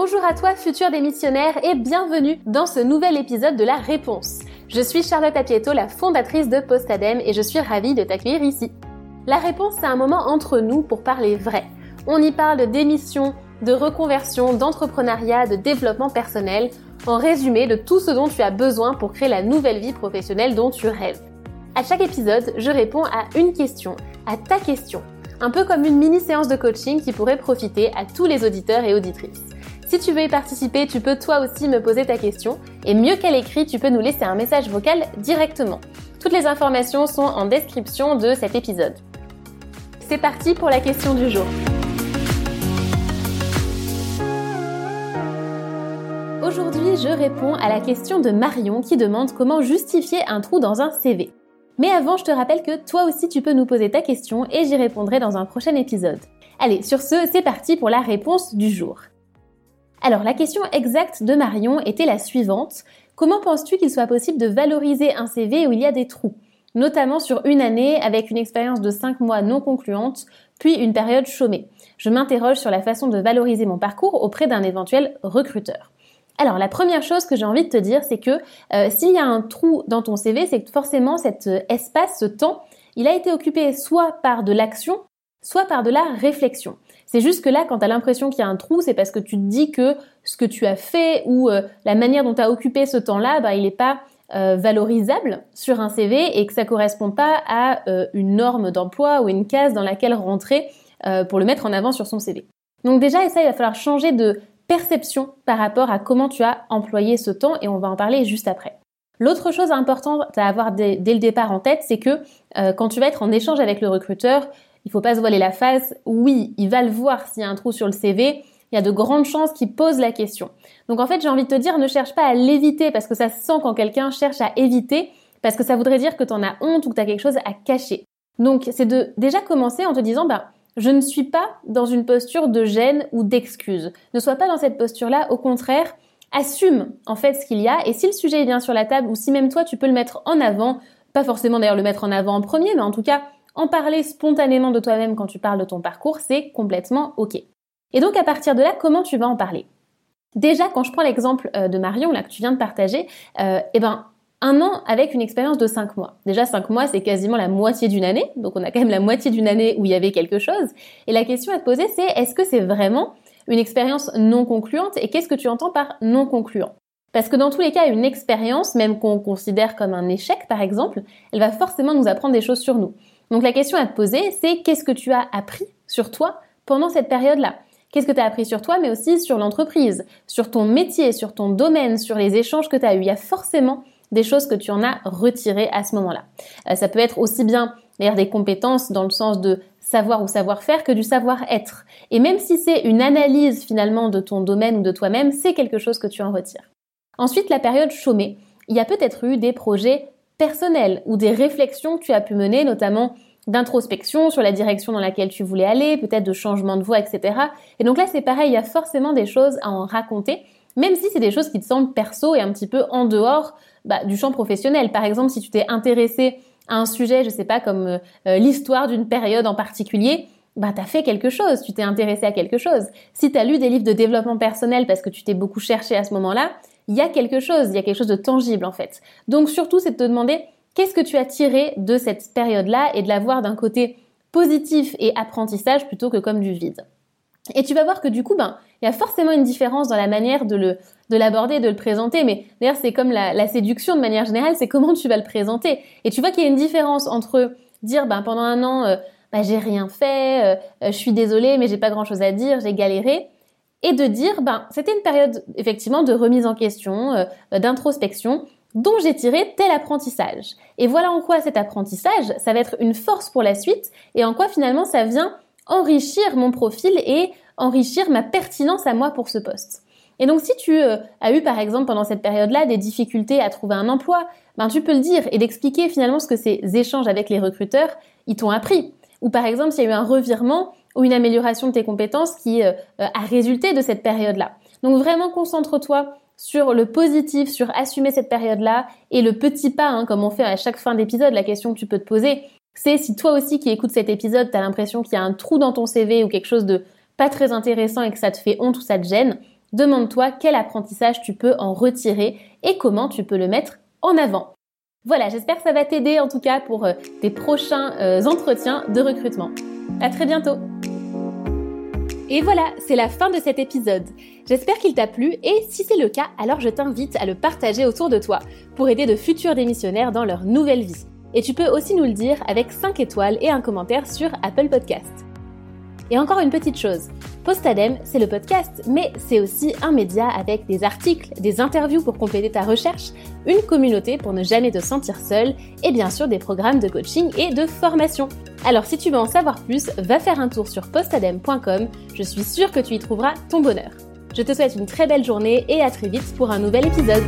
[0.00, 4.38] Bonjour à toi futur démissionnaire et bienvenue dans ce nouvel épisode de la réponse.
[4.68, 8.70] Je suis Charlotte Apieto, la fondatrice de Postadem et je suis ravie de t'accueillir ici.
[9.26, 11.64] La réponse c'est un moment entre nous pour parler vrai.
[12.06, 16.70] On y parle de démission, de reconversion, d'entrepreneuriat, de développement personnel,
[17.08, 20.54] en résumé de tout ce dont tu as besoin pour créer la nouvelle vie professionnelle
[20.54, 21.20] dont tu rêves.
[21.74, 23.96] À chaque épisode, je réponds à une question,
[24.28, 25.02] à ta question,
[25.40, 28.84] un peu comme une mini séance de coaching qui pourrait profiter à tous les auditeurs
[28.84, 29.42] et auditrices.
[29.88, 33.16] Si tu veux y participer, tu peux toi aussi me poser ta question et mieux
[33.16, 35.80] qu'à l'écrit, tu peux nous laisser un message vocal directement.
[36.20, 38.92] Toutes les informations sont en description de cet épisode.
[40.00, 41.46] C'est parti pour la question du jour.
[46.46, 50.82] Aujourd'hui, je réponds à la question de Marion qui demande comment justifier un trou dans
[50.82, 51.30] un CV.
[51.78, 54.66] Mais avant, je te rappelle que toi aussi tu peux nous poser ta question et
[54.66, 56.20] j'y répondrai dans un prochain épisode.
[56.58, 59.00] Allez, sur ce, c'est parti pour la réponse du jour.
[60.00, 62.84] Alors la question exacte de Marion était la suivante.
[63.16, 66.34] Comment penses-tu qu'il soit possible de valoriser un CV où il y a des trous?
[66.74, 70.26] Notamment sur une année avec une expérience de 5 mois non concluante,
[70.60, 71.68] puis une période chômée.
[71.96, 75.90] Je m'interroge sur la façon de valoriser mon parcours auprès d'un éventuel recruteur.
[76.38, 78.38] Alors la première chose que j'ai envie de te dire, c'est que
[78.72, 82.18] euh, s'il y a un trou dans ton CV, c'est que forcément cet euh, espace,
[82.20, 82.62] ce temps,
[82.94, 85.00] il a été occupé soit par de l'action,
[85.42, 86.76] soit par de la réflexion.
[87.06, 89.10] C'est juste que là, quand tu as l'impression qu'il y a un trou, c'est parce
[89.10, 92.34] que tu te dis que ce que tu as fait ou euh, la manière dont
[92.34, 94.00] tu as occupé ce temps-là, bah, il n'est pas
[94.34, 99.22] euh, valorisable sur un CV et que ça correspond pas à euh, une norme d'emploi
[99.22, 100.68] ou une case dans laquelle rentrer
[101.28, 102.44] pour le mettre en avant sur son CV.
[102.82, 106.64] Donc déjà, ça, il va falloir changer de perception par rapport à comment tu as
[106.70, 108.76] employé ce temps et on va en parler juste après.
[109.20, 112.18] L'autre chose importante à avoir dès, le départ en tête, c'est que
[112.72, 114.48] quand tu vas être en échange avec le recruteur,
[114.84, 115.94] il faut pas se voiler la face.
[116.06, 118.44] Oui, il va le voir s'il y a un trou sur le CV.
[118.70, 120.50] Il y a de grandes chances qu'il pose la question.
[120.88, 123.14] Donc en fait, j'ai envie de te dire, ne cherche pas à l'éviter parce que
[123.14, 125.10] ça se sent quand quelqu'un cherche à éviter
[125.42, 127.20] parce que ça voudrait dire que tu en as honte ou que tu as quelque
[127.20, 128.04] chose à cacher.
[128.38, 132.04] Donc c'est de déjà commencer en te disant, bah, je ne suis pas dans une
[132.04, 133.92] posture de gêne ou d'excuse.
[134.14, 135.94] Ne sois pas dans cette posture-là, au contraire,
[136.32, 138.84] assume en fait ce qu'il y a et si le sujet est bien sur la
[138.84, 140.78] table ou si même toi tu peux le mettre en avant,
[141.12, 143.22] pas forcément d'ailleurs le mettre en avant en premier, mais en tout cas
[143.58, 147.34] en parler spontanément de toi-même quand tu parles de ton parcours, c'est complètement OK.
[147.92, 149.66] Et donc à partir de là, comment tu vas en parler?
[150.36, 153.08] Déjà, quand je prends l'exemple euh, de Marion là que tu viens de partager,
[153.40, 154.06] euh, eh ben
[154.40, 156.18] un an avec une expérience de 5 mois.
[156.24, 159.00] Déjà 5 mois, c'est quasiment la moitié d'une année, donc on a quand même la
[159.00, 160.68] moitié d'une année où il y avait quelque chose.
[161.08, 163.14] Et la question à te poser, c'est est-ce que c'est vraiment
[163.48, 164.96] une expérience non concluante?
[164.98, 166.74] Et qu'est-ce que tu entends par non concluant?
[167.12, 170.60] Parce que dans tous les cas, une expérience, même qu'on considère comme un échec par
[170.60, 171.02] exemple,
[171.32, 172.94] elle va forcément nous apprendre des choses sur nous.
[173.30, 176.88] Donc la question à te poser, c'est qu'est-ce que tu as appris sur toi pendant
[176.88, 177.56] cette période-là?
[177.92, 181.34] Qu'est-ce que tu as appris sur toi, mais aussi sur l'entreprise, sur ton métier, sur
[181.34, 183.00] ton domaine, sur les échanges que tu as eus?
[183.00, 186.24] Il y a forcément des choses que tu en as retirées à ce moment-là.
[186.70, 190.84] Euh, ça peut être aussi bien des compétences dans le sens de savoir ou savoir-faire
[190.84, 191.84] que du savoir-être.
[192.10, 195.78] Et même si c'est une analyse finalement de ton domaine ou de toi-même, c'est quelque
[195.78, 196.70] chose que tu en retires.
[197.16, 198.38] Ensuite, la période chômée.
[198.68, 202.34] Il y a peut-être eu des projets personnelles ou des réflexions que tu as pu
[202.34, 203.14] mener, notamment
[203.48, 207.34] d'introspection sur la direction dans laquelle tu voulais aller, peut-être de changement de voie, etc.
[207.78, 210.42] Et donc là, c'est pareil, il y a forcément des choses à en raconter,
[210.76, 213.56] même si c'est des choses qui te semblent perso et un petit peu en dehors
[213.84, 214.92] bah, du champ professionnel.
[214.92, 216.36] Par exemple, si tu t'es intéressé
[216.68, 220.72] à un sujet, je sais pas, comme euh, euh, l'histoire d'une période en particulier, bah
[220.74, 222.86] t'as fait quelque chose, tu t'es intéressé à quelque chose.
[223.14, 225.96] Si tu as lu des livres de développement personnel parce que tu t'es beaucoup cherché
[225.96, 226.50] à ce moment-là,
[226.88, 229.00] il y a quelque chose, il y a quelque chose de tangible en fait.
[229.28, 230.40] Donc surtout, c'est de te demander
[230.74, 233.96] qu'est-ce que tu as tiré de cette période-là et de la voir d'un côté
[234.32, 236.86] positif et apprentissage plutôt que comme du vide.
[237.54, 239.96] Et tu vas voir que du coup, ben, il y a forcément une différence dans
[239.96, 240.78] la manière de le
[241.10, 242.24] de l'aborder, de le présenter.
[242.24, 245.80] Mais d'ailleurs, c'est comme la, séduction de manière générale, c'est comment tu vas le présenter.
[246.04, 248.96] Et tu vois qu'il y a une différence entre dire, ben, pendant un an, euh,
[249.32, 252.32] ben, j'ai rien fait, euh, euh, je suis désolée, mais j'ai pas grand chose à
[252.32, 253.28] dire, j'ai galéré,
[253.82, 257.24] et de dire, ben, c'était une période effectivement de remise en question, euh,
[257.58, 258.44] d'introspection,
[258.74, 260.56] dont j'ai tiré tel apprentissage.
[260.76, 264.24] Et voilà en quoi cet apprentissage, ça va être une force pour la suite, et
[264.24, 265.34] en quoi finalement ça vient
[265.66, 269.82] enrichir mon profil et enrichir ma pertinence à moi pour ce poste.
[270.18, 273.50] Et donc si tu euh, as eu par exemple pendant cette période-là des difficultés à
[273.50, 274.26] trouver un emploi,
[274.56, 277.90] ben tu peux le dire et d'expliquer finalement ce que ces échanges avec les recruteurs,
[278.26, 278.92] ils t'ont appris.
[279.20, 282.34] Ou par exemple s'il y a eu un revirement ou une amélioration de tes compétences
[282.42, 284.52] qui euh, euh, a résulté de cette période-là.
[284.82, 290.04] Donc vraiment concentre-toi sur le positif, sur assumer cette période-là et le petit pas, hein,
[290.04, 292.42] comme on fait à chaque fin d'épisode, la question que tu peux te poser,
[292.74, 295.32] c'est si toi aussi qui écoutes cet épisode, tu as l'impression qu'il y a un
[295.32, 296.84] trou dans ton CV ou quelque chose de
[297.16, 299.38] pas très intéressant et que ça te fait honte ou ça te gêne,
[299.72, 304.54] Demande-toi quel apprentissage tu peux en retirer et comment tu peux le mettre en avant.
[305.04, 307.92] Voilà, j'espère que ça va t'aider en tout cas pour euh, tes prochains
[308.26, 309.50] entretiens de recrutement.
[310.00, 310.58] À très bientôt.
[312.30, 314.04] Et voilà, c'est la fin de cet épisode.
[314.46, 317.86] J'espère qu'il t'a plu et si c'est le cas, alors je t'invite à le partager
[317.86, 318.40] autour de toi
[318.76, 321.06] pour aider de futurs démissionnaires dans leur nouvelle vie.
[321.32, 324.68] Et tu peux aussi nous le dire avec 5 étoiles et un commentaire sur Apple
[324.68, 325.27] Podcast.
[326.10, 327.08] Et encore une petite chose,
[327.44, 332.16] Postadem, c'est le podcast, mais c'est aussi un média avec des articles, des interviews pour
[332.16, 333.10] compléter ta recherche,
[333.46, 337.30] une communauté pour ne jamais te sentir seul, et bien sûr des programmes de coaching
[337.36, 338.28] et de formation.
[338.64, 342.44] Alors si tu veux en savoir plus, va faire un tour sur postadem.com, je suis
[342.44, 343.90] sûre que tu y trouveras ton bonheur.
[344.36, 347.24] Je te souhaite une très belle journée et à très vite pour un nouvel épisode.